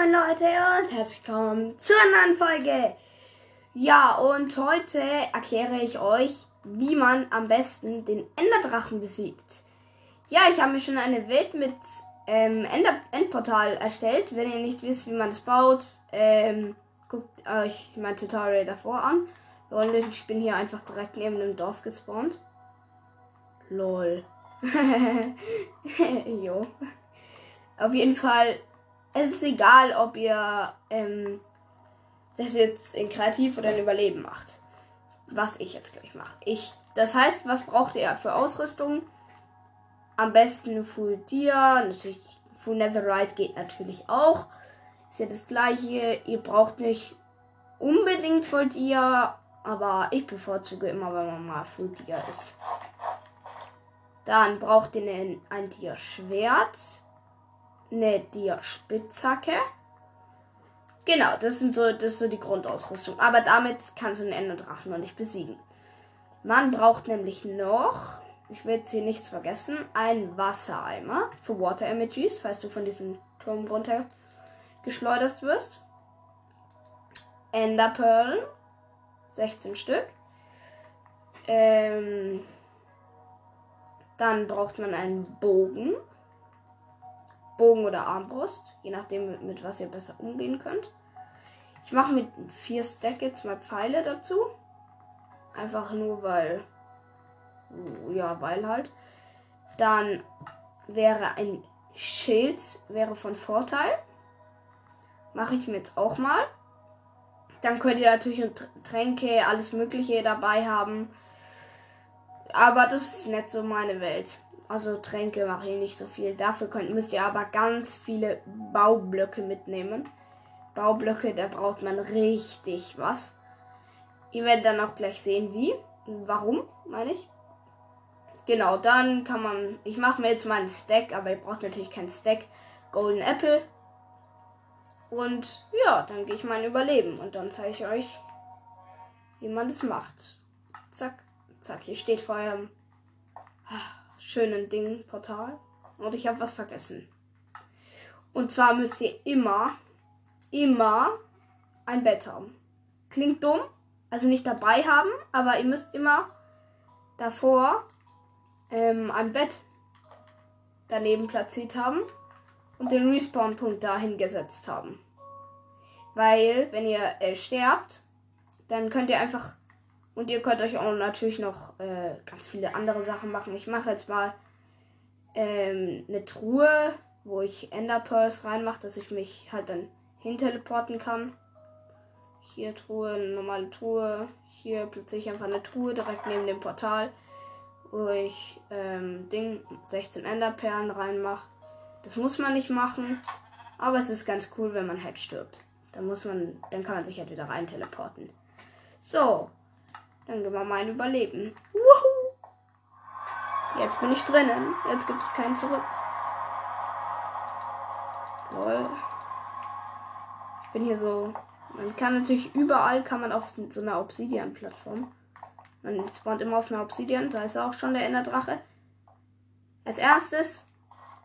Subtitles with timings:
[0.00, 2.94] Moin Leute und herzlich willkommen zu einer neuen Folge.
[3.74, 9.62] Ja, und heute erkläre ich euch, wie man am besten den Enderdrachen besiegt.
[10.30, 11.74] Ja, ich habe mir schon eine Welt mit
[12.26, 14.34] ähm, Ender Endportal erstellt.
[14.34, 16.76] Wenn ihr nicht wisst, wie man es baut, ähm,
[17.10, 19.26] guckt euch mein Tutorial davor an.
[19.68, 22.40] Lol, ich bin hier einfach direkt neben dem Dorf gespawnt.
[23.68, 24.24] Lol.
[26.42, 26.66] jo.
[27.76, 28.60] Auf jeden Fall
[29.14, 31.40] es ist egal, ob ihr ähm,
[32.36, 34.58] das jetzt in Kreativ oder in Überleben macht.
[35.26, 36.36] Was ich jetzt gleich mache.
[36.44, 39.02] Ich, das heißt, was braucht ihr für Ausrüstung?
[40.16, 42.20] Am besten Full Dia, natürlich
[42.56, 44.46] Full Netherite geht natürlich auch.
[45.08, 46.20] Ist ja das gleiche.
[46.26, 47.16] Ihr braucht nicht
[47.78, 52.54] unbedingt Full Dia, aber ich bevorzuge immer, wenn man mal Full Dia ist.
[54.24, 56.78] Dann braucht ihr ein, ein Dia Schwert
[57.90, 59.52] eine Dia-Spitzhacke.
[61.04, 63.18] Genau, das sind so, das ist so die Grundausrüstung.
[63.18, 65.58] Aber damit kannst du den Enderdrachen noch nicht besiegen.
[66.42, 68.18] Man braucht nämlich noch,
[68.48, 73.18] ich will jetzt hier nichts vergessen, einen Wassereimer für Water Images, falls du von diesem
[73.38, 74.06] Turm runter
[74.84, 75.82] geschleudert wirst.
[77.52, 78.38] Enderperlen,
[79.30, 80.06] 16 Stück.
[81.46, 82.44] Ähm,
[84.16, 85.94] dann braucht man einen Bogen.
[87.60, 90.90] Bogen oder Armbrust, je nachdem mit, was ihr besser umgehen könnt.
[91.84, 94.34] Ich mache mit vier Stack jetzt mal Pfeile dazu.
[95.54, 96.64] Einfach nur weil.
[98.14, 98.90] Ja, weil halt.
[99.76, 100.22] Dann
[100.86, 101.62] wäre ein
[101.94, 103.98] Schild wäre von Vorteil.
[105.34, 106.46] Mache ich mir jetzt auch mal.
[107.60, 108.42] Dann könnt ihr natürlich
[108.84, 111.10] Tränke, alles Mögliche dabei haben.
[112.54, 114.38] Aber das ist nicht so meine Welt.
[114.70, 116.36] Also Tränke mache ich nicht so viel.
[116.36, 118.40] Dafür könnt, müsst ihr aber ganz viele
[118.72, 120.08] Baublöcke mitnehmen.
[120.76, 123.36] Baublöcke, da braucht man richtig was.
[124.30, 125.74] Ihr werdet dann auch gleich sehen, wie.
[126.06, 127.28] Warum, meine ich.
[128.46, 129.80] Genau, dann kann man.
[129.82, 132.44] Ich mache mir jetzt mal einen Stack, aber ihr braucht natürlich keinen Stack.
[132.92, 133.62] Golden Apple.
[135.10, 137.18] Und ja, dann gehe ich mal Überleben.
[137.18, 138.20] Und dann zeige ich euch,
[139.40, 140.38] wie man das macht.
[140.92, 141.24] Zack,
[141.60, 141.80] zack.
[141.82, 142.70] Hier steht vor eurem
[144.30, 145.58] schönen Ding, Portal.
[145.98, 147.08] Und ich habe was vergessen.
[148.32, 149.70] Und zwar müsst ihr immer,
[150.52, 151.18] immer
[151.84, 152.54] ein Bett haben.
[153.10, 153.60] Klingt dumm,
[154.08, 156.30] also nicht dabei haben, aber ihr müsst immer
[157.18, 157.84] davor
[158.70, 159.62] ähm, ein Bett
[160.86, 162.00] daneben platziert haben
[162.78, 165.00] und den Respawn-Punkt dahin gesetzt haben.
[166.14, 168.02] Weil, wenn ihr äh, sterbt,
[168.68, 169.54] dann könnt ihr einfach
[170.20, 173.56] und ihr könnt euch auch natürlich noch äh, ganz viele andere Sachen machen.
[173.56, 174.34] Ich mache jetzt mal
[175.34, 176.92] ähm, eine Truhe,
[177.24, 179.88] wo ich Ender Pearls reinmache, dass ich mich halt dann
[180.18, 181.32] hin teleporten kann.
[182.54, 184.28] Hier Truhe, eine normale Truhe.
[184.62, 187.10] Hier platziere ich einfach eine Truhe direkt neben dem Portal,
[187.90, 191.46] wo ich ähm, Ding 16 Enderperlen reinmache.
[192.02, 193.22] Das muss man nicht machen,
[193.78, 195.62] aber es ist ganz cool, wenn man halt stirbt.
[195.92, 198.28] Dann muss man, dann kann man sich halt wieder rein teleporten.
[198.98, 199.48] So,
[200.30, 201.54] dann gehen wir mal ein Überleben.
[201.72, 202.30] Woohoo!
[203.80, 204.74] Jetzt bin ich drinnen.
[204.90, 205.82] Jetzt gibt es keinen zurück.
[208.52, 208.88] Lol.
[210.64, 211.34] Ich bin hier so.
[211.74, 215.10] Man kann natürlich überall kann man auf so einer Obsidian-Plattform.
[215.82, 217.30] Man spawnt immer auf einer Obsidian.
[217.30, 218.58] Da ist auch schon der Enderdrache.
[219.84, 220.66] Als erstes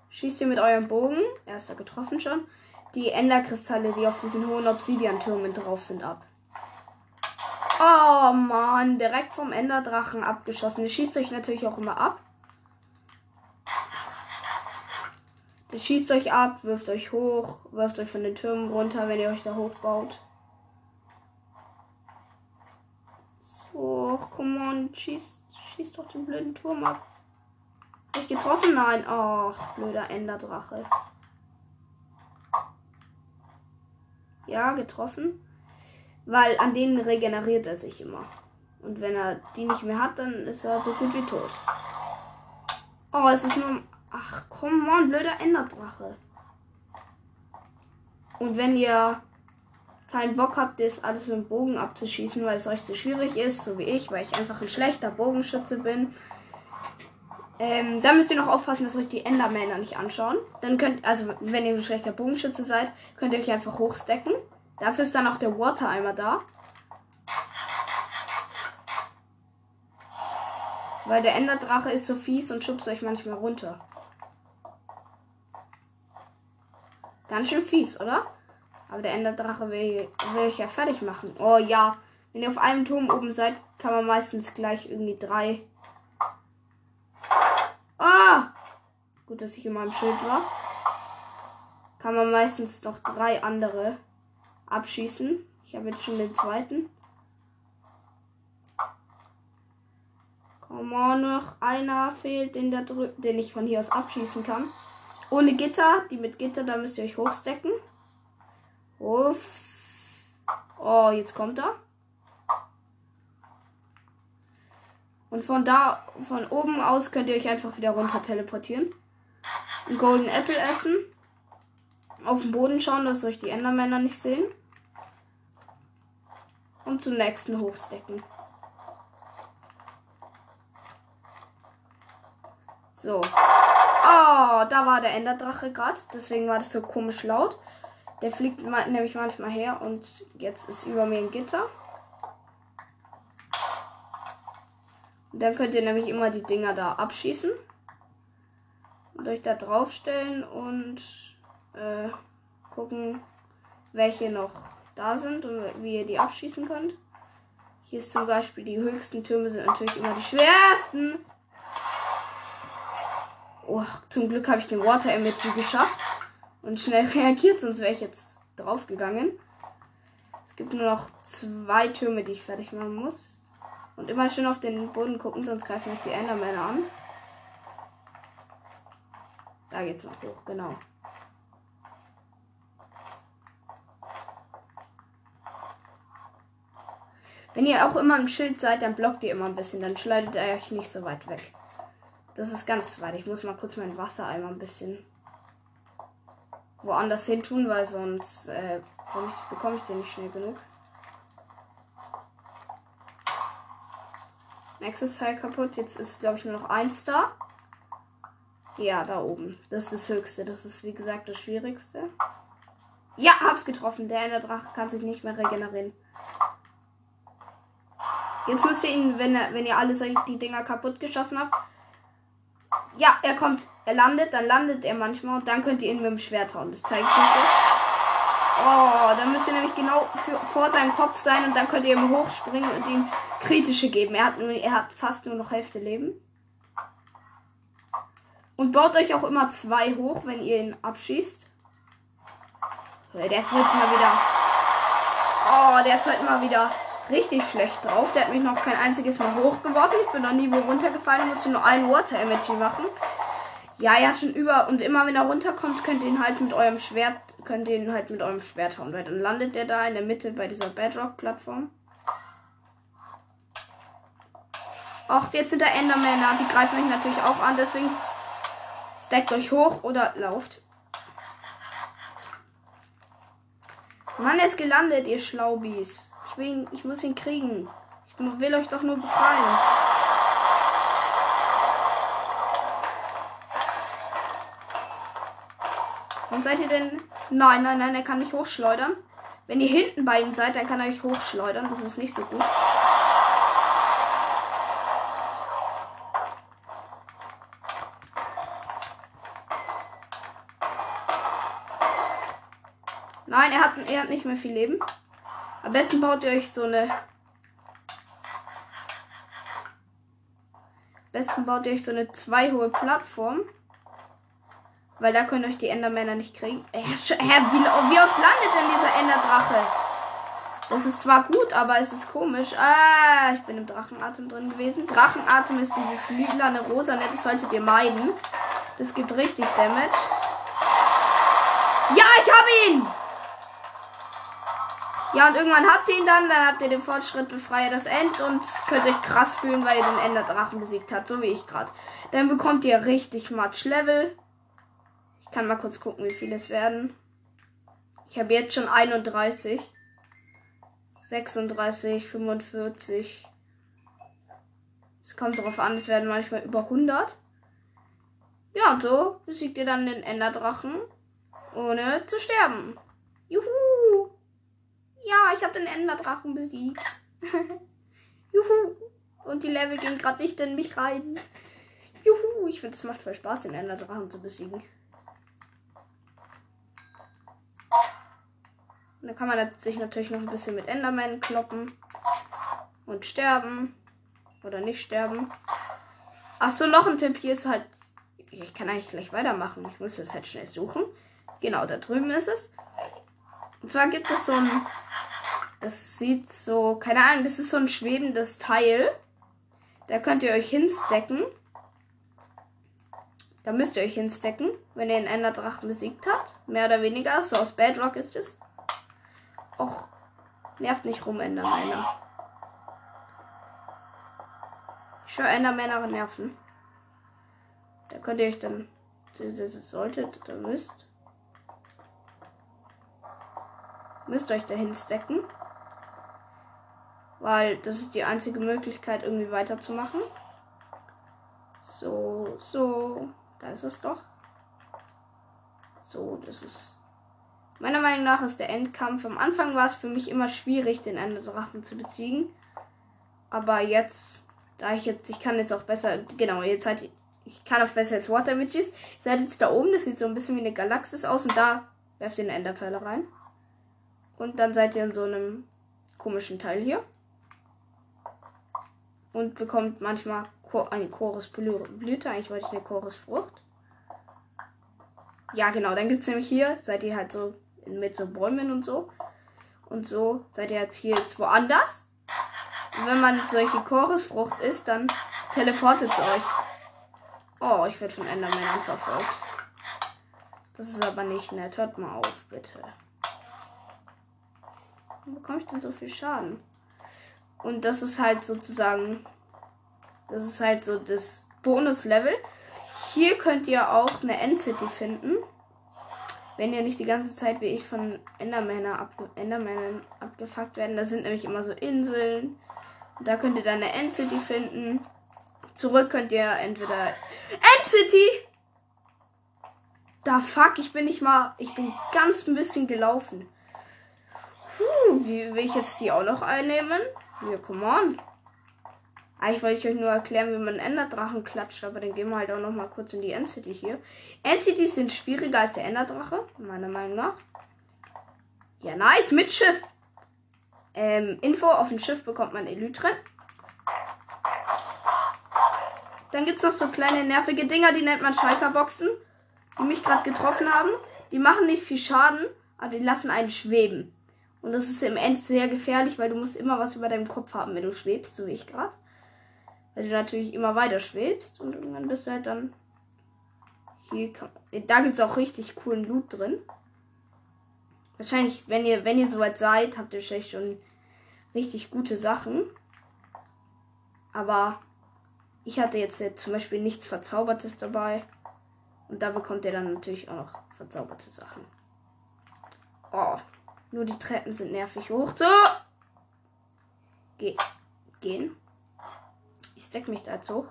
[0.10, 2.48] schießt ihr mit eurem Bogen, erster getroffen schon,
[2.96, 6.26] die Enderkristalle, die auf diesen hohen Obsidian-Türmen drauf sind, ab.
[7.80, 10.82] Oh Mann, direkt vom Enderdrachen abgeschossen.
[10.82, 12.20] Der schießt euch natürlich auch immer ab.
[15.72, 19.30] Der schießt euch ab, wirft euch hoch, wirft euch von den Türmen runter, wenn ihr
[19.30, 20.22] euch da hochbaut.
[23.40, 25.42] So, come on, schießt,
[25.76, 27.06] schießt doch den blöden Turm ab.
[28.16, 28.76] Hab ich getroffen?
[28.76, 29.04] Nein.
[29.06, 30.86] Ach, blöder Enderdrache.
[34.48, 35.45] Ja, getroffen.
[36.26, 38.26] Weil an denen regeneriert er sich immer.
[38.82, 41.50] Und wenn er die nicht mehr hat, dann ist er so gut wie tot.
[43.14, 43.82] Oh, es ist nur.
[44.12, 46.16] Ach, komm on, blöder Enderdrache.
[48.40, 49.22] Und wenn ihr
[50.12, 53.64] keinen Bock habt, das alles mit dem Bogen abzuschießen, weil es euch zu schwierig ist,
[53.64, 56.14] so wie ich, weil ich einfach ein schlechter Bogenschütze bin,
[57.58, 60.38] ähm, dann müsst ihr noch aufpassen, dass euch die Endermänner nicht anschauen.
[60.62, 64.34] Dann könnt, also wenn ihr ein schlechter Bogenschütze seid, könnt ihr euch einfach hochstecken.
[64.80, 66.42] Dafür ist dann auch der Water-Eimer da.
[71.06, 73.80] Weil der Enderdrache ist so fies und schubst euch manchmal runter.
[77.28, 78.26] Ganz schön fies, oder?
[78.90, 81.36] Aber der Enderdrache will, will ich ja fertig machen.
[81.40, 81.98] Oh ja.
[82.34, 85.62] Wenn ihr auf einem Turm oben seid, kann man meistens gleich irgendwie drei.
[87.98, 88.48] Ah!
[89.26, 90.42] Gut, dass ich in meinem Schild war.
[92.00, 93.98] Kann man meistens noch drei andere
[94.68, 95.40] abschießen.
[95.66, 96.90] Ich habe jetzt schon den zweiten.
[100.62, 104.66] Komm noch einer fehlt, den, der den ich von hier aus abschießen kann.
[105.30, 106.04] Ohne Gitter.
[106.12, 107.72] Die mit Gitter, da müsst ihr euch hochstecken.
[109.00, 109.62] Uff.
[110.78, 111.76] Oh, jetzt kommt er.
[115.30, 118.94] Und von da, von oben aus könnt ihr euch einfach wieder runter teleportieren.
[119.88, 120.96] Einen Golden Apple essen.
[122.26, 124.46] Auf den Boden schauen, dass euch die Endermänner nicht sehen.
[126.84, 128.24] Und zum nächsten hochstecken.
[132.94, 133.22] So.
[133.22, 136.00] Oh, da war der Enderdrache gerade.
[136.14, 137.60] Deswegen war das so komisch laut.
[138.22, 141.64] Der fliegt nämlich manchmal her und jetzt ist über mir ein Gitter.
[145.32, 147.52] Und dann könnt ihr nämlich immer die Dinger da abschießen.
[149.14, 151.35] Und euch da draufstellen und
[151.76, 152.10] äh,
[152.74, 153.22] gucken,
[153.94, 154.52] welche noch
[154.96, 156.94] da sind und wie ihr die abschießen könnt.
[157.84, 161.20] Hier ist zum Beispiel die höchsten Türme sind natürlich immer die schwersten.
[163.68, 166.00] Oh, zum Glück habe ich den Water Emoji geschafft
[166.62, 169.38] und schnell reagiert, sonst wäre ich jetzt draufgegangen.
[170.46, 173.40] Es gibt nur noch zwei Türme, die ich fertig machen muss.
[173.98, 176.84] Und immer schön auf den Boden gucken, sonst greifen mich die Endermänner an.
[179.70, 180.76] Da geht's noch hoch, genau.
[187.56, 190.36] Wenn ihr auch immer im Schild seid, dann blockt ihr immer ein bisschen, dann schleudert
[190.36, 191.54] er euch nicht so weit weg.
[192.36, 193.16] Das ist ganz weit.
[193.16, 195.04] Ich muss mal kurz meinen Wassereimer ein bisschen
[196.84, 200.56] woanders hin tun, weil sonst äh, bekomme ich, bekomm ich den nicht schnell genug.
[204.82, 205.78] Nächstes Teil kaputt.
[205.78, 207.32] Jetzt ist, glaube ich, nur noch eins da.
[208.78, 209.58] Ja, da oben.
[209.70, 210.44] Das ist das Höchste.
[210.44, 212.10] Das ist, wie gesagt, das Schwierigste.
[213.16, 214.10] Ja, hab's getroffen.
[214.10, 215.94] Der Enderdrache kann sich nicht mehr regenerieren.
[218.48, 219.94] Jetzt müsst ihr ihn, wenn, er, wenn ihr alle
[220.28, 221.54] die Dinger kaputt geschossen habt,
[222.98, 223.66] ja, er kommt.
[223.86, 226.72] Er landet, dann landet er manchmal und dann könnt ihr ihn mit dem Schwert hauen.
[226.72, 227.76] Das zeige ich euch.
[228.66, 231.96] Oh, dann müsst ihr nämlich genau für, vor seinem Kopf sein und dann könnt ihr
[231.96, 233.08] ihm hochspringen und ihm
[233.42, 234.16] kritische geben.
[234.16, 236.14] Er hat, nur, er hat fast nur noch Hälfte Leben.
[238.56, 241.50] Und baut euch auch immer zwei hoch, wenn ihr ihn abschießt.
[243.14, 244.12] Der ist heute mal wieder.
[245.48, 246.72] Oh, der ist heute mal wieder
[247.10, 248.12] richtig schlecht drauf.
[248.14, 249.98] Der hat mich noch kein einziges Mal hochgeworfen.
[250.06, 252.86] Ich bin noch nie wo runtergefallen, musste nur einen Water Emoji machen.
[253.78, 256.80] Ja, hat schon über und immer wenn er runterkommt, könnt ihr ihn halt mit eurem
[256.80, 259.96] Schwert, könnt ihr ihn halt mit eurem Schwert hauen, weil dann landet der da in
[259.96, 261.70] der Mitte bei dieser Bedrock-Plattform.
[265.10, 267.90] Ach, jetzt sind da Endermänner, die greifen mich natürlich auch an, deswegen
[268.98, 270.62] stackt euch hoch oder lauft.
[274.18, 276.15] Mann, er ist gelandet, ihr Schlaubis.
[276.36, 277.66] Ich, will ihn, ich muss ihn kriegen.
[278.08, 279.58] Ich will euch doch nur befreien.
[286.30, 287.02] Warum seid ihr denn?
[287.30, 288.98] Nein, nein, nein, er kann mich hochschleudern.
[289.48, 291.70] Wenn ihr hinten bei ihm seid, dann kann er euch hochschleudern.
[291.70, 292.44] Das ist nicht so gut.
[303.26, 304.82] Nein, er hat, er hat nicht mehr viel Leben.
[305.66, 306.84] Am besten baut ihr euch so eine.
[306.84, 307.00] Am
[311.12, 313.42] besten baut ihr euch so eine zwei hohe Plattform.
[315.00, 316.64] Weil da können euch die Endermänner nicht kriegen.
[316.72, 319.56] Herr, wie, wie oft landet denn dieser Enderdrache?
[320.70, 322.54] Das ist zwar gut, aber es ist komisch.
[322.58, 324.86] Ah, ich bin im Drachenatem drin gewesen.
[324.86, 328.12] Drachenatem ist dieses lilane rosa, das solltet ihr meiden.
[328.78, 329.98] Das gibt richtig Damage.
[331.96, 332.88] Ja, ich habe ihn!
[335.16, 338.20] Ja, und irgendwann habt ihr ihn dann, dann habt ihr den Fortschritt, befreie das End
[338.20, 341.72] und könnt euch krass fühlen, weil ihr den Enderdrachen besiegt habt, so wie ich gerade.
[342.12, 344.14] Dann bekommt ihr richtig Match Level.
[345.22, 346.94] Ich kann mal kurz gucken, wie viele es werden.
[348.10, 349.62] Ich habe jetzt schon 31.
[351.08, 353.26] 36, 45.
[355.02, 357.18] Es kommt darauf an, es werden manchmal über 100.
[358.54, 360.76] Ja, und so besiegt ihr dann den Enderdrachen,
[361.54, 362.78] ohne zu sterben.
[363.30, 364.15] Juhu!
[365.06, 366.82] Ja, ich habe den Enderdrachen besiegt.
[368.32, 368.76] Juhu.
[369.24, 371.20] Und die Level gehen gerade nicht in mich rein.
[372.04, 372.48] Juhu.
[372.48, 374.64] Ich finde, es macht voll Spaß, den Enderdrachen zu besiegen.
[379.02, 381.72] Dann kann man sich natürlich noch ein bisschen mit Enderman kloppen.
[382.88, 383.76] Und sterben.
[384.44, 385.32] Oder nicht sterben.
[386.40, 387.66] Achso, noch ein Tipp hier ist halt.
[388.32, 389.68] Ich kann eigentlich gleich weitermachen.
[389.72, 390.84] Ich muss das halt schnell suchen.
[391.42, 392.52] Genau, da drüben ist es.
[393.62, 394.50] Und zwar gibt es so ein.
[395.62, 396.76] Das sieht so.
[396.76, 398.92] Keine Ahnung, das ist so ein schwebendes Teil.
[399.88, 401.24] Da könnt ihr euch hinstecken.
[403.44, 406.36] Da müsst ihr euch hinstecken, wenn ihr den Enderdrachen besiegt habt.
[406.48, 407.22] Mehr oder weniger.
[407.22, 408.38] So aus Bedrock ist es.
[409.60, 409.88] Och,
[410.60, 411.86] nervt nicht rum, Endermänner.
[415.06, 416.36] Ich schwöre, Endermänner nerven.
[417.90, 418.68] Da könnt ihr euch dann,
[419.14, 420.88] solltet oder müsst,
[424.08, 425.20] müsst euch dahin stecken.
[427.26, 430.00] Weil das ist die einzige Möglichkeit, irgendwie weiterzumachen.
[431.60, 433.10] So, so.
[433.40, 433.98] Da ist es doch.
[435.84, 436.78] So, das ist.
[437.58, 439.08] Meiner Meinung nach ist der Endkampf.
[439.08, 442.28] Am Anfang war es für mich immer schwierig, den Enderdrachen zu besiegen.
[443.32, 444.28] Aber jetzt,
[444.60, 446.88] da ich jetzt, ich kann jetzt auch besser, genau, jetzt seid
[447.26, 448.38] ich kann auch besser als Water.
[448.38, 448.66] Ihr
[449.00, 451.68] seid jetzt da oben, das sieht so ein bisschen wie eine Galaxis aus und da
[451.98, 453.08] werft ihr eine Enderperle rein.
[454.20, 455.46] Und dann seid ihr in so einem
[455.98, 456.84] komischen Teil hier.
[459.16, 460.26] Und bekommt manchmal
[460.72, 462.10] eine Chorusblüte.
[462.10, 463.32] Eigentlich wollte ich eine Chorusfrucht.
[465.34, 465.74] Ja, genau.
[465.74, 467.34] Dann gibt es nämlich hier, seid ihr halt so
[467.66, 468.90] mit so Bäumen und so.
[469.68, 471.88] Und so seid ihr jetzt hier jetzt woanders.
[472.78, 474.88] Und wenn man solche Chorusfrucht isst, dann
[475.34, 476.24] teleportet es euch.
[477.40, 479.22] Oh, ich werde von Endermännern verfolgt.
[480.58, 481.58] Das ist aber nicht nett.
[481.58, 482.60] Hört mal auf, bitte.
[484.90, 486.44] Warum bekomme ich denn so viel Schaden?
[487.44, 489.06] Und das ist halt sozusagen
[490.10, 492.14] das ist halt so das Bonus-Level.
[492.94, 495.18] Hier könnt ihr auch eine End-City finden.
[496.38, 500.76] Wenn ihr nicht die ganze Zeit wie ich von Endermännern abge Endermännern abgefuckt werden.
[500.76, 502.38] Da sind nämlich immer so Inseln.
[503.00, 504.86] Da könnt ihr dann eine End-City finden.
[505.56, 506.88] Zurück könnt ihr entweder
[507.58, 508.10] End-City!
[510.04, 511.34] Da fuck, ich bin nicht mal.
[511.38, 513.28] Ich bin ganz ein bisschen gelaufen.
[514.58, 516.82] Puh, wie will ich jetzt die auch noch einnehmen?
[517.22, 518.02] Ja, come on.
[519.20, 522.32] Eigentlich wollte ich euch nur erklären, wie man Enderdrachen klatscht, aber dann gehen wir halt
[522.32, 523.80] auch noch mal kurz in die End-City hier.
[524.24, 527.14] End-Cities sind schwieriger als der Enderdrache, meiner Meinung nach.
[528.62, 529.62] Ja, nice, mit Schiff.
[530.74, 532.92] Ähm, Info, auf dem Schiff bekommt man Elytren.
[536.12, 538.90] Dann gibt es noch so kleine nervige Dinger, die nennt man Schalkerboxen,
[539.60, 540.70] die mich gerade getroffen haben.
[541.12, 542.26] Die machen nicht viel Schaden,
[542.58, 543.94] aber die lassen einen schweben.
[544.46, 547.34] Und das ist im End sehr gefährlich, weil du musst immer was über deinem Kopf
[547.34, 548.78] haben, wenn du schwebst, so wie ich gerade.
[549.74, 552.54] Weil du natürlich immer weiter schwebst und irgendwann bist du halt dann.
[553.90, 554.30] Hier kann,
[554.68, 556.38] da gibt es auch richtig coolen Loot drin.
[557.98, 560.60] Wahrscheinlich, wenn ihr, wenn ihr soweit seid, habt ihr wahrscheinlich schon
[561.34, 562.44] richtig gute Sachen.
[564.14, 564.60] Aber
[565.44, 568.04] ich hatte jetzt, jetzt zum Beispiel nichts Verzaubertes dabei.
[568.90, 571.44] Und da bekommt ihr dann natürlich auch noch verzauberte Sachen.
[572.92, 573.18] Oh,
[573.76, 575.12] nur die Treppen sind nervig hoch.
[575.18, 575.26] So!
[577.18, 577.36] Ge
[578.00, 578.34] gehen.
[579.58, 580.48] Ich stack mich da jetzt hoch.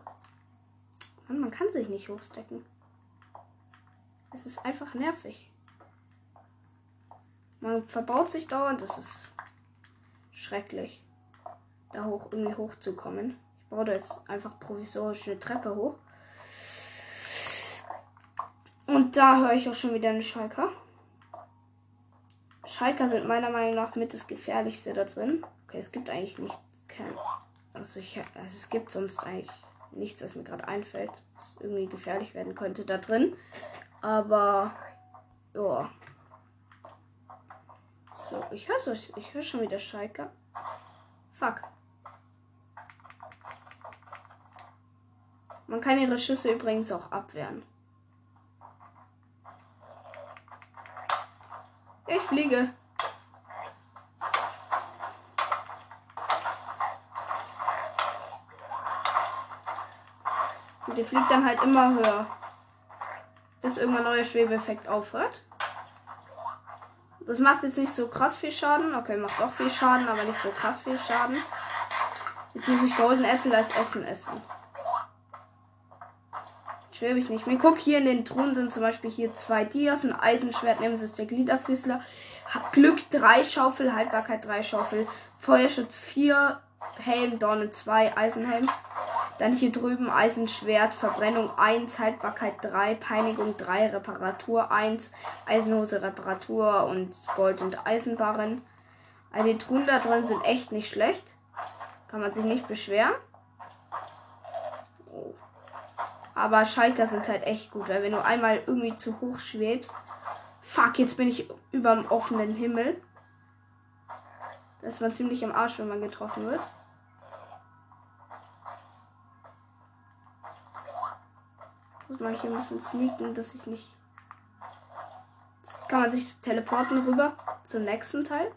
[1.27, 2.67] Mann, man kann sich nicht hochstecken.
[4.31, 5.51] Es ist einfach nervig.
[7.61, 8.83] Man verbaut sich dauernd.
[8.83, 9.33] Das ist
[10.31, 11.03] schrecklich.
[11.95, 13.39] Da hoch irgendwie hochzukommen.
[13.63, 15.97] Ich baue da jetzt einfach provisorisch eine Treppe hoch.
[18.87, 20.71] Und da höre ich auch schon wieder einen Schalker.
[22.75, 25.45] Schalker sind meiner Meinung nach mit das gefährlichste da drin.
[25.69, 26.59] Okay, es gibt eigentlich nichts.
[27.73, 29.51] Also, ich, also es gibt sonst eigentlich
[29.93, 33.37] nichts, was mir gerade einfällt, was irgendwie gefährlich werden könnte da drin.
[34.01, 34.73] Aber
[35.55, 35.89] ja.
[38.13, 40.31] So, ich höre ich höre schon wieder Schalke.
[41.31, 41.63] Fuck.
[45.69, 47.63] Man kann ihre Schüsse übrigens auch abwehren.
[52.07, 52.69] Ich fliege.
[60.87, 62.27] Und die fliegt dann halt immer höher.
[63.63, 65.43] Bis irgendwann neuer Schwebeeffekt aufhört.
[67.21, 68.95] Das macht jetzt nicht so krass viel Schaden.
[68.95, 71.37] Okay, macht doch viel Schaden, aber nicht so krass viel Schaden.
[72.53, 74.41] Jetzt muss ich Golden Apple als Essen essen.
[76.97, 77.59] Schwebe ich nicht mehr.
[77.59, 81.05] Guck, hier in den Truhen sind zum Beispiel hier zwei Dias, ein Eisenschwert, nehmen Sie
[81.05, 82.01] es der Gliederfüßler.
[82.71, 85.09] Glück 3 Schaufel, Haltbarkeit 3 Schaufel,
[85.41, 86.61] Feuerschutz 4,
[87.03, 88.69] Helm, Dorne 2, Eisenhelm.
[89.39, 95.11] Dann hier drüben Eisenschwert, Verbrennung 1, Haltbarkeit 3, Peinigung 3, Reparatur 1,
[95.47, 98.63] Eisenhose Reparatur und Gold- und Eisenbarren.
[99.33, 101.35] Also die Truhen da drin sind echt nicht schlecht.
[102.07, 103.15] Kann man sich nicht beschweren.
[105.13, 105.35] Oh.
[106.35, 109.95] Aber Schalker sind halt echt gut, weil wenn du einmal irgendwie zu hoch schwebst.
[110.63, 113.01] Fuck, jetzt bin ich über dem offenen Himmel.
[114.81, 116.61] Da ist man ziemlich im Arsch, wenn man getroffen wird.
[122.09, 123.89] Muss man hier ein bisschen sneaken, dass ich nicht.
[125.63, 128.51] Jetzt kann man sich teleporten rüber zum nächsten Teil.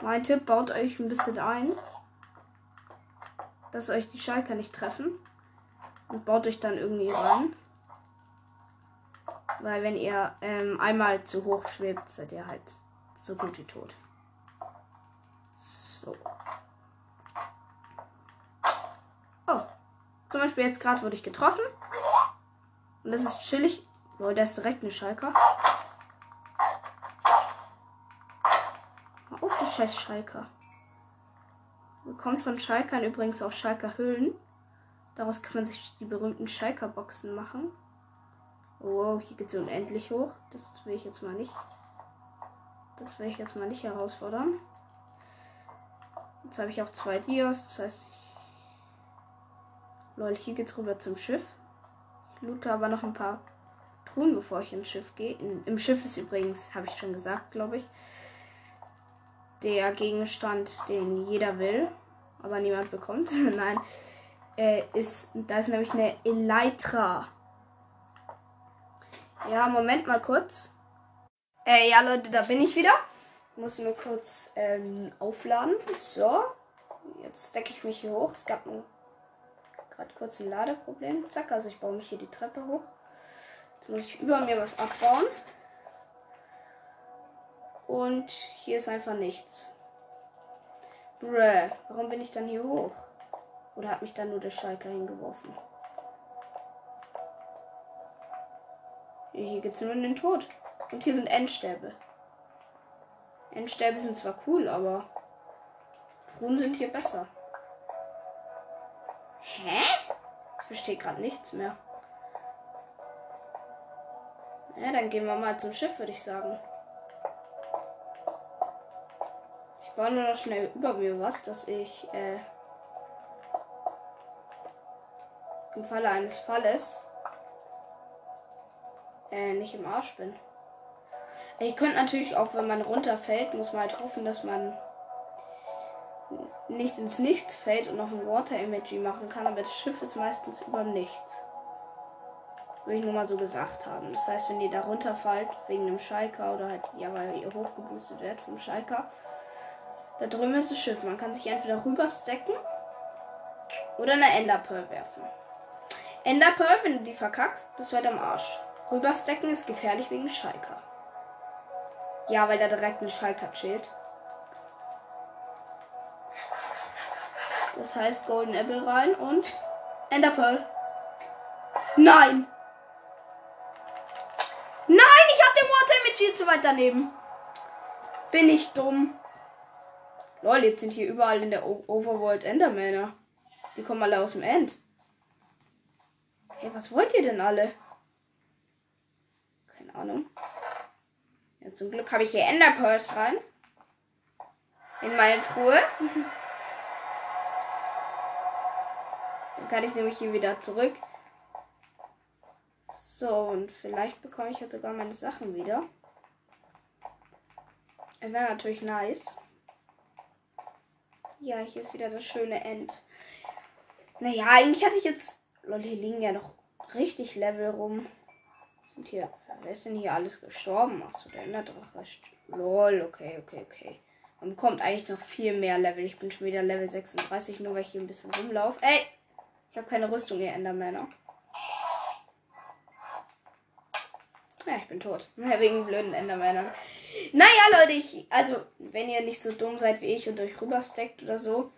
[0.00, 1.72] Mein Tipp, baut euch ein bisschen ein,
[3.72, 5.12] dass euch die Schalker nicht treffen.
[6.08, 7.54] Und baut euch dann irgendwie rein.
[9.60, 12.62] Weil wenn ihr ähm, einmal zu hoch schwebt, seid ihr halt
[13.18, 13.94] so gut wie tot.
[15.54, 16.16] So.
[19.46, 19.60] Oh.
[20.30, 21.64] Zum Beispiel jetzt gerade wurde ich getroffen.
[23.04, 23.86] Und das ist chillig.
[24.18, 25.32] Boah, der ist direkt eine Schalker.
[29.30, 30.46] Mal auf, die scheiß Schalker.
[32.10, 34.34] Bekommt von Schalkern übrigens auch Schalker Hüllen.
[35.14, 37.70] Daraus kann man sich die berühmten Schalker Boxen machen.
[38.80, 40.32] Oh, hier geht es unendlich hoch.
[40.50, 41.54] Das will ich jetzt mal nicht.
[42.98, 44.58] Das will ich jetzt mal nicht herausfordern.
[46.42, 47.62] Jetzt habe ich auch zwei Dias.
[47.62, 48.06] Das heißt,
[50.16, 51.44] Lol, hier geht's rüber zum Schiff.
[52.34, 53.40] Ich loote aber noch ein paar
[54.04, 55.36] Truhen, bevor ich ins Schiff gehe.
[55.64, 57.86] Im Schiff ist übrigens, habe ich schon gesagt, glaube ich,
[59.62, 61.88] der Gegenstand, den jeder will,
[62.42, 63.30] aber niemand bekommt.
[63.56, 63.80] Nein,
[64.56, 67.28] äh, ist, da ist nämlich eine Elytra.
[69.50, 70.70] Ja, Moment mal kurz.
[71.66, 72.92] Äh, ja, Leute, da bin ich wieder.
[73.56, 75.74] Muss nur kurz ähm, aufladen.
[75.96, 76.44] So.
[77.22, 78.32] Jetzt decke ich mich hier hoch.
[78.32, 81.28] Es gab gerade kurz ein Ladeproblem.
[81.28, 82.82] Zack, also ich baue mich hier die Treppe hoch.
[83.80, 85.24] Jetzt muss ich über mir was abbauen.
[87.86, 89.72] Und hier ist einfach nichts.
[91.20, 92.92] Bruh, warum bin ich dann hier hoch?
[93.76, 95.54] Oder hat mich dann nur der Schalker hingeworfen?
[99.32, 100.46] Hier geht's nur in den Tod.
[100.92, 101.92] Und hier sind Endstäbe.
[103.52, 105.04] Endstäbe sind zwar cool, aber
[106.40, 107.26] Runen sind hier besser.
[109.42, 109.82] Hä?
[110.60, 111.76] Ich verstehe gerade nichts mehr.
[114.76, 116.58] Ja, dann gehen wir mal zum Schiff, würde ich sagen.
[119.90, 122.38] Ich baue nur noch schnell über mir was, dass ich äh,
[125.74, 127.04] im Falle eines Falles
[129.32, 130.32] äh, nicht im Arsch bin.
[131.58, 134.78] Ich könnte natürlich auch, wenn man runterfällt, muss man halt hoffen, dass man
[136.68, 140.14] nicht ins Nichts fällt und noch ein Water Emoji machen kann, aber das Schiff ist
[140.14, 141.44] meistens über nichts.
[142.84, 144.12] Würde ich nur mal so gesagt haben.
[144.12, 148.20] Das heißt, wenn ihr da runterfallt, wegen einem Schalker oder halt, ja, weil ihr hochgeboostet
[148.20, 149.10] werdet vom Schalker,
[150.20, 151.02] da drüben ist das Schiff.
[151.02, 152.54] Man kann sich entweder rüber stacken
[153.98, 155.22] oder eine Enderpearl werfen.
[156.24, 158.60] Enderpearl, wenn du die verkackst, bist du halt am Arsch.
[158.90, 160.82] Rüberstecken ist gefährlich wegen Schalker.
[162.28, 163.90] Ja, weil da direkt ein Schalker chillt.
[167.76, 169.46] Das heißt Golden Apple rein und
[170.10, 170.66] Enderpearl.
[171.96, 172.46] Nein!
[174.86, 177.10] Nein, ich hab den Water Image zu weit daneben.
[178.30, 179.19] Bin ich dumm.
[180.42, 183.14] Lol, jetzt sind hier überall in der o Overworld Endermänner.
[183.76, 184.74] Die kommen alle aus dem End.
[186.58, 187.72] Hey, was wollt ihr denn alle?
[189.76, 190.26] Keine Ahnung.
[191.60, 193.36] Ja, zum Glück habe ich hier Enderpearls rein.
[195.02, 195.78] In meine Truhe.
[199.56, 200.94] Dann kann ich nämlich hier wieder zurück.
[203.04, 205.82] So, und vielleicht bekomme ich jetzt sogar meine Sachen wieder.
[208.20, 209.36] Wäre natürlich nice.
[211.42, 212.92] Ja, hier ist wieder das schöne End.
[214.18, 215.42] Naja, eigentlich hatte ich jetzt.
[215.62, 216.52] Lol, hier liegen ja noch
[216.94, 218.06] richtig Level rum.
[218.94, 219.30] Sind hier.
[219.62, 221.02] Wer ist denn hier alles gestorben?
[221.02, 222.04] Achso, der Enderdrache.
[222.48, 223.98] Lol, okay, okay, okay.
[224.40, 226.04] Man bekommt eigentlich noch viel mehr Level.
[226.04, 228.78] Ich bin schon wieder Level 36, nur weil ich hier ein bisschen rumlaufe.
[228.82, 229.00] Ey!
[229.70, 231.08] Ich habe keine Rüstung, ihr Endermänner.
[234.66, 235.30] Ja, ich bin tot.
[235.36, 236.70] Wegen blöden Endermännern.
[237.32, 241.22] Naja, Leute, ich, also, wenn ihr nicht so dumm seid wie ich und euch rübersteckt
[241.22, 241.70] oder so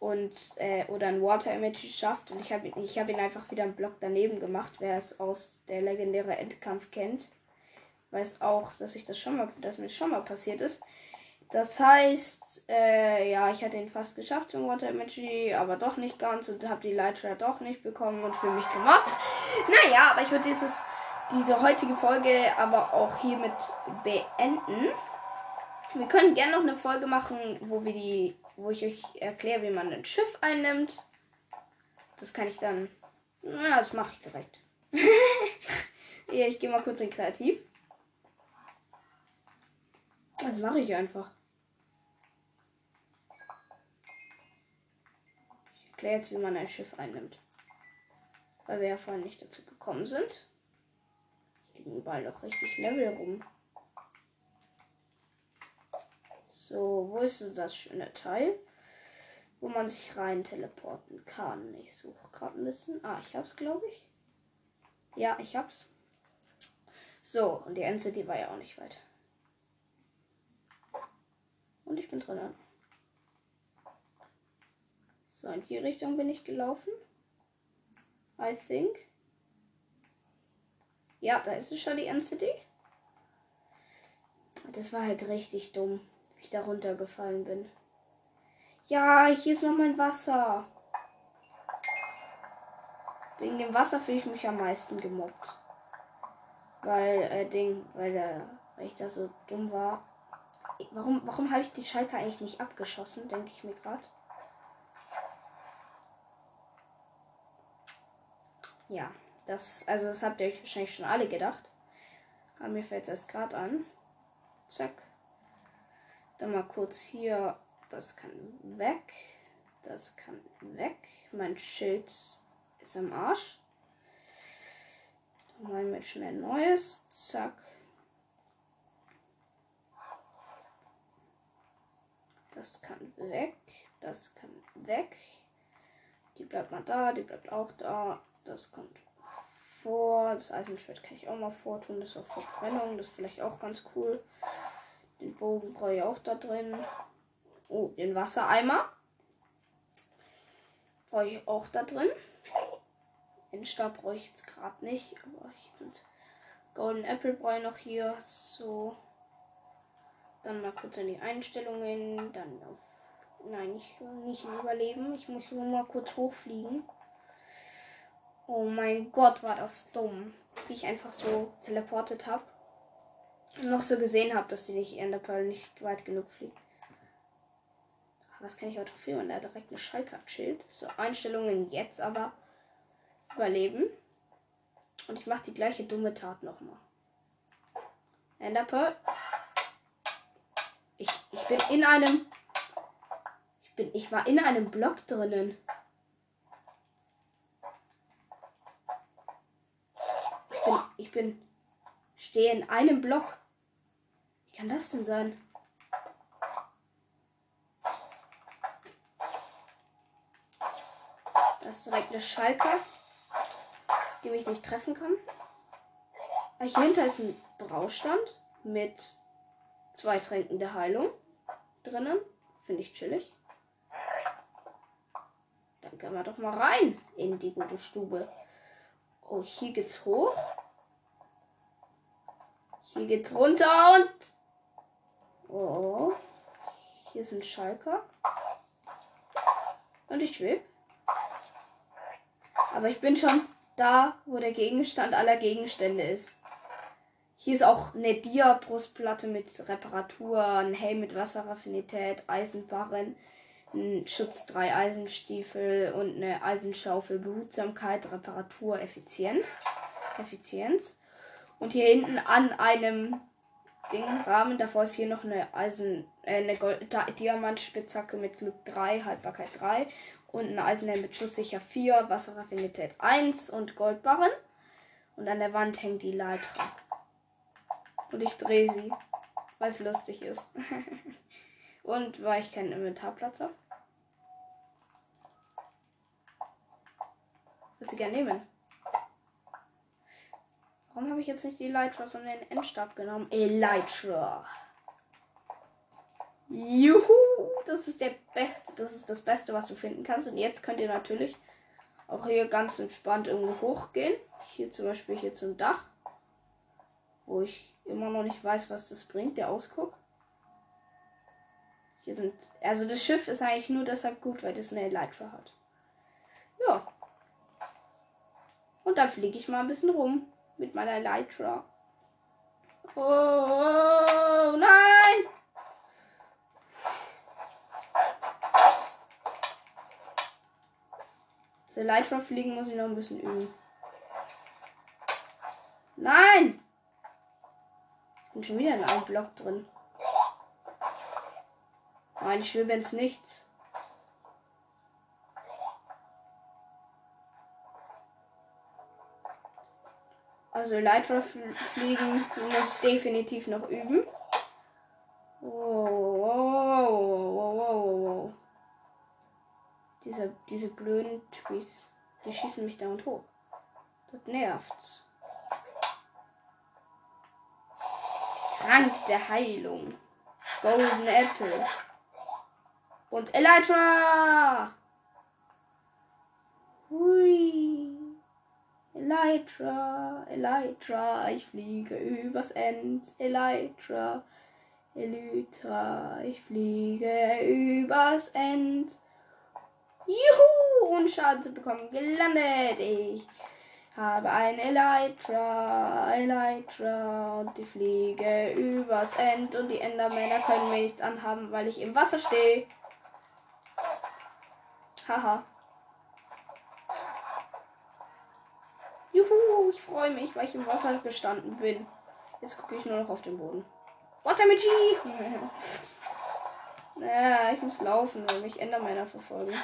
[0.00, 3.62] und, äh, oder ein Water Emoji schafft und ich habe ich hab ihn einfach wieder
[3.62, 7.28] einen Block daneben gemacht, wer es aus der legendäre Endkampf kennt,
[8.10, 10.82] weiß auch, dass ich das schon mal, dass mir schon mal passiert ist.
[11.50, 16.18] Das heißt, äh, ja, ich hatte ihn fast geschafft zum Water Emoji, aber doch nicht
[16.18, 19.10] ganz und habe die Leitra doch nicht bekommen und für mich gemacht.
[19.68, 20.72] Naja, aber ich würde dieses,
[21.32, 23.52] diese heutige Folge aber auch hiermit
[24.02, 24.88] beenden.
[25.94, 29.70] Wir können gerne noch eine Folge machen, wo wir die, wo ich euch erkläre, wie
[29.70, 31.04] man ein Schiff einnimmt.
[32.18, 32.88] Das kann ich dann.
[33.42, 34.58] Na, das mache ich direkt.
[36.32, 37.60] ja, ich gehe mal kurz in Kreativ.
[40.38, 41.30] Das mache ich einfach.
[45.74, 47.38] Ich erkläre jetzt, wie man ein Schiff einnimmt.
[48.66, 50.46] Weil wir ja vorhin nicht dazu gekommen sind.
[51.84, 53.44] Liegen überall noch richtig Level rum.
[56.46, 58.58] So, wo ist das schöne Teil?
[59.60, 61.74] Wo man sich rein teleporten kann.
[61.80, 63.04] Ich suche gerade ein bisschen.
[63.04, 64.06] Ah, ich hab's, glaube ich.
[65.16, 65.86] Ja, ich hab's.
[67.22, 69.02] So, und die NCD war ja auch nicht weit.
[71.84, 72.54] Und ich bin drin.
[75.28, 76.92] So, in die Richtung bin ich gelaufen.
[78.38, 78.96] I think.
[81.24, 82.54] Ja, da ist es schon die NCD.
[84.72, 85.98] Das war halt richtig dumm,
[86.36, 87.70] wie ich da runtergefallen bin.
[88.88, 90.66] Ja, hier ist noch mein Wasser.
[93.38, 95.58] Wegen dem Wasser fühle ich mich am meisten gemobbt.
[96.82, 98.40] Weil, äh, Ding, weil, äh,
[98.76, 100.06] weil ich da so dumm war.
[100.90, 104.04] Warum, warum habe ich die Schalke eigentlich nicht abgeschossen, denke ich mir gerade.
[108.88, 109.10] Ja,
[109.46, 111.70] das, also das habt ihr euch wahrscheinlich schon alle gedacht.
[112.58, 113.84] Aber mir fällt es erst gerade an.
[114.68, 115.02] Zack.
[116.38, 117.58] Dann mal kurz hier.
[117.90, 119.12] Das kann weg.
[119.82, 120.96] Das kann weg.
[121.32, 122.06] Mein Schild
[122.80, 123.58] ist am Arsch.
[125.58, 127.06] Dann machen wir schnell neues.
[127.10, 127.52] Zack.
[132.54, 133.56] Das kann weg.
[134.00, 135.16] Das kann weg.
[136.38, 137.12] Die bleibt mal da.
[137.12, 138.22] Die bleibt auch da.
[138.44, 139.03] Das kommt
[139.84, 140.34] vor.
[140.34, 142.00] Das Eisenschwert kann ich auch mal vortun.
[142.00, 142.98] Das ist auf Verbrennung.
[142.98, 144.20] Das ist vielleicht auch ganz cool.
[145.20, 146.74] Den Bogen brauche ich auch da drin.
[147.68, 148.88] Oh, den Wassereimer.
[151.10, 152.10] Brauche ich auch da drin.
[153.52, 155.14] Den Stab brauche ich jetzt gerade nicht.
[155.22, 156.04] Aber hier sind
[156.74, 158.16] Golden Apple brauche ich noch hier.
[158.20, 158.96] So.
[160.42, 162.32] Dann mal kurz in die Einstellungen.
[162.32, 162.78] Dann auf.
[163.46, 165.14] Nein, nicht, nicht überleben.
[165.14, 166.82] Ich muss nur mal kurz hochfliegen.
[168.46, 170.34] Oh mein Gott, war das dumm.
[170.68, 172.42] Wie ich einfach so teleportet habe.
[173.56, 176.58] Und noch so gesehen habe, dass die nicht in der Pearl nicht weit genug fliegt.
[178.40, 179.20] Was kann ich auch dafür?
[179.20, 180.64] Und er direkt eine Schalke Schild.
[180.70, 182.32] So, Einstellungen jetzt aber
[183.34, 183.84] überleben.
[185.08, 186.76] Und ich mache die gleiche dumme Tat nochmal.
[188.38, 188.94] Enderpearl.
[190.98, 192.26] Ich, ich bin in einem.
[193.62, 193.90] Ich bin.
[193.94, 195.56] Ich war in einem Block drinnen.
[201.04, 201.38] Ich bin.
[202.16, 203.36] Stehe in einem Block.
[204.50, 205.38] Wie kann das denn sein?
[211.60, 212.68] Da ist direkt eine Schalke,
[214.22, 215.12] die mich nicht treffen kann.
[216.58, 218.94] Aber hier hinter ist ein Braustand mit
[219.92, 221.10] zwei Tränken der Heilung
[221.82, 222.18] drinnen.
[222.64, 223.30] Finde ich chillig.
[225.82, 228.26] Dann gehen wir doch mal rein in die gute Stube.
[229.28, 230.34] Oh, hier geht's hoch.
[232.94, 235.54] Hier geht's runter und.
[235.54, 236.12] Oh.
[237.12, 238.02] Hier ist ein Schalker.
[240.08, 240.62] Und ich schwebe.
[242.74, 243.42] Aber ich bin schon
[243.76, 246.36] da, wo der Gegenstand aller Gegenstände ist.
[247.36, 253.16] Hier ist auch eine Dia-Brustplatte mit Reparatur, ein Helm mit Wasserraffinität, Eisenbarren,
[253.74, 259.44] ein Schutz 3 Eisenstiefel und eine Eisenschaufel, Behutsamkeit, Reparatur, Effizient,
[260.18, 260.98] Effizienz.
[261.58, 263.20] Und hier hinten an einem
[263.92, 269.48] Ding Rahmen, davor ist hier noch eine Eisen, äh, eine Diamantspitzhacke mit Glück 3, Haltbarkeit
[269.58, 269.86] 3
[270.28, 274.32] und ein Eisenhelm mit Schusssicher 4, Wasserraffinität 1 und Goldbarren.
[275.16, 276.42] Und an der Wand hängt die Leiter.
[278.10, 278.92] Und ich drehe sie,
[279.58, 280.50] weil es lustig ist.
[281.84, 283.54] und weil ich keinen Inventarplatz habe.
[287.78, 288.53] Würde sie gerne nehmen.
[290.94, 293.26] Warum habe ich jetzt nicht die Elytra, sondern den Endstab genommen?
[293.30, 294.46] Elytra.
[296.48, 297.02] Juhu,
[297.66, 300.28] das ist der beste, das ist das Beste, was du finden kannst.
[300.28, 301.36] Und jetzt könnt ihr natürlich
[302.06, 304.14] auch hier ganz entspannt irgendwo hochgehen.
[304.50, 305.82] Hier zum Beispiel hier zum Dach,
[307.26, 309.94] wo ich immer noch nicht weiß, was das bringt, der Ausguck.
[312.04, 312.34] Hier sind.
[312.60, 315.54] Also das Schiff ist eigentlich nur deshalb gut, weil das eine Elytra hat.
[316.68, 316.86] Ja.
[318.84, 321.64] Und dann fliege ich mal ein bisschen rum mit meiner Elytra.
[322.94, 325.24] Oh nein!
[331.68, 333.52] Das Elytra fliegen muss ich noch ein bisschen üben.
[335.96, 336.60] Nein!
[338.26, 339.66] Ich bin schon wieder in einem Block drin.
[342.20, 343.44] Nein, ich will ins Nichts.
[350.64, 354.06] Also Elytra fliegen muss definitiv noch üben.
[355.42, 358.32] Wow, wow, wow, wow, wow.
[360.06, 361.86] Diese, diese blöden Trees,
[362.24, 363.24] die schießen mich da und hoch.
[364.10, 365.04] Das nervt.
[368.60, 369.92] Trank der Heilung.
[370.62, 371.66] Golden Apple.
[373.10, 374.72] Und Elytra!
[376.88, 377.83] Hui.
[378.94, 383.02] Elytra, Elytra, ich fliege übers End.
[383.18, 384.22] Elytra,
[384.94, 388.92] Elytra, ich fliege übers End.
[390.06, 392.78] Juhu, ohne Schaden zu bekommen, gelandet.
[392.78, 393.26] Ich
[393.96, 401.02] habe ein Elytra, Elytra und ich fliege übers End und die Endermänner können mir nichts
[401.02, 402.66] anhaben, weil ich im Wasser stehe.
[405.08, 405.42] Haha.
[409.28, 411.86] Juhu, ich freue mich, weil ich im Wasser gestanden bin.
[412.40, 413.64] Jetzt gucke ich nur noch auf den Boden.
[414.22, 414.66] Watermichi!
[416.96, 419.54] naja, ich muss laufen, weil mich Endermänner verfolgen.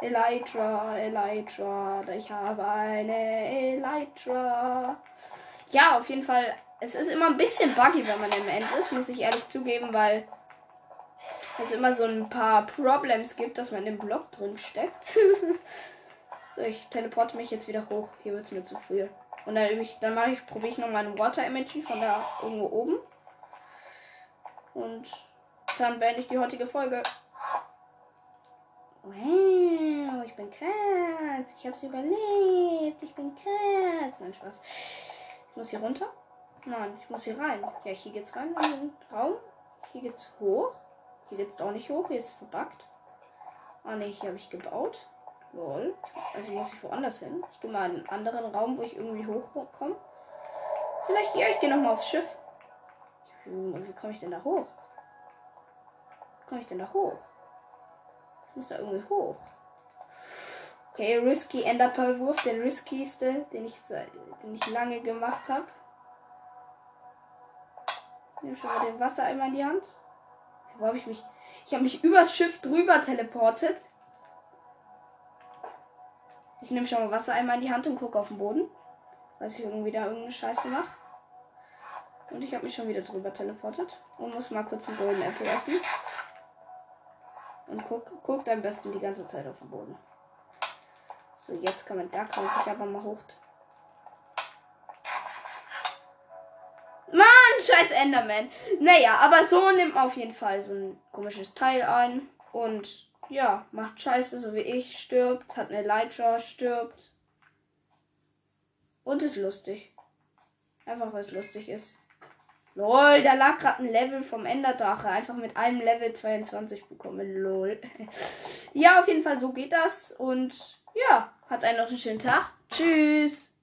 [0.00, 4.96] Elytra, Elytra, ich habe eine Elytra.
[5.70, 6.54] Ja, auf jeden Fall.
[6.80, 9.92] Es ist immer ein bisschen buggy, wenn man im End ist, muss ich ehrlich zugeben,
[9.92, 10.28] weil
[11.60, 15.18] es immer so ein paar Problems gibt, dass man im Block drin steckt.
[16.58, 18.08] So, ich teleporte mich jetzt wieder hoch.
[18.22, 19.06] Hier wird es mir zu früh.
[19.46, 22.24] Und dann, ich, dann mache ich, probiere ich noch mal einen Water Emoji von da
[22.42, 22.98] irgendwo oben.
[24.74, 25.06] Und
[25.78, 27.02] dann beende ich die heutige Folge.
[29.04, 31.54] Wow, ich bin krass.
[31.58, 33.02] Ich habe es überlebt.
[33.02, 34.18] Ich bin krass.
[34.18, 34.60] Nein, Spaß.
[35.50, 36.06] Ich muss hier runter.
[36.64, 37.62] Nein, ich muss hier rein.
[37.84, 39.36] Ja, hier geht's rein in den Raum.
[39.92, 40.72] Hier geht's hoch.
[41.28, 42.08] Hier geht's auch nicht hoch.
[42.08, 42.84] Hier ist verbuggt.
[43.84, 45.06] Ah ne, hier habe ich gebaut.
[45.52, 45.94] Lol.
[46.34, 47.44] Also muss ich woanders hin.
[47.52, 49.96] Ich gehe mal in einen anderen Raum, wo ich irgendwie hochkomme.
[51.06, 52.36] Vielleicht, ja, ich gehe nochmal aufs Schiff.
[53.44, 54.66] Wie komme ich denn da hoch?
[56.40, 57.18] Wie komme ich denn da hoch?
[58.50, 59.36] Ich muss da irgendwie hoch.
[60.92, 63.78] Okay, Risky Enderpearl-Wurf, der riskigste, den ich,
[64.42, 65.64] den ich lange gemacht habe.
[68.42, 69.84] Nehme schon mal den Wassereimer in die Hand.
[70.78, 71.24] Wo habe ich mich?
[71.66, 73.80] Ich habe mich übers Schiff drüber teleportet.
[76.60, 78.68] Ich nehme schon mal Wassereimer in die Hand und gucke auf den Boden.
[79.38, 80.88] Weil ich irgendwie da irgendeine Scheiße mache.
[82.30, 84.00] Und ich habe mich schon wieder drüber teleportet.
[84.18, 85.80] Und muss mal kurz einen Golden Apple essen.
[87.68, 89.96] Und guck, guckt am besten die ganze Zeit auf den Boden.
[91.36, 93.18] So, jetzt kann man, da kann man sich aber mal hoch.
[97.12, 97.26] Mann,
[97.58, 98.50] scheiß Enderman.
[98.80, 102.28] Naja, aber so nimmt man auf jeden Fall so ein komisches Teil ein.
[102.52, 107.12] Und ja, macht Scheiße, so wie ich, stirbt, hat eine Elytra, stirbt.
[109.04, 109.92] Und ist lustig.
[110.84, 111.96] Einfach weil es lustig ist.
[112.74, 115.08] Lol, da lag gerade ein Level vom Enderdrache.
[115.08, 117.42] Einfach mit einem Level 22 bekommen.
[117.42, 117.80] Lol.
[118.72, 120.12] ja, auf jeden Fall, so geht das.
[120.12, 122.52] Und ja, hat einen noch einen schönen Tag.
[122.70, 123.57] Tschüss.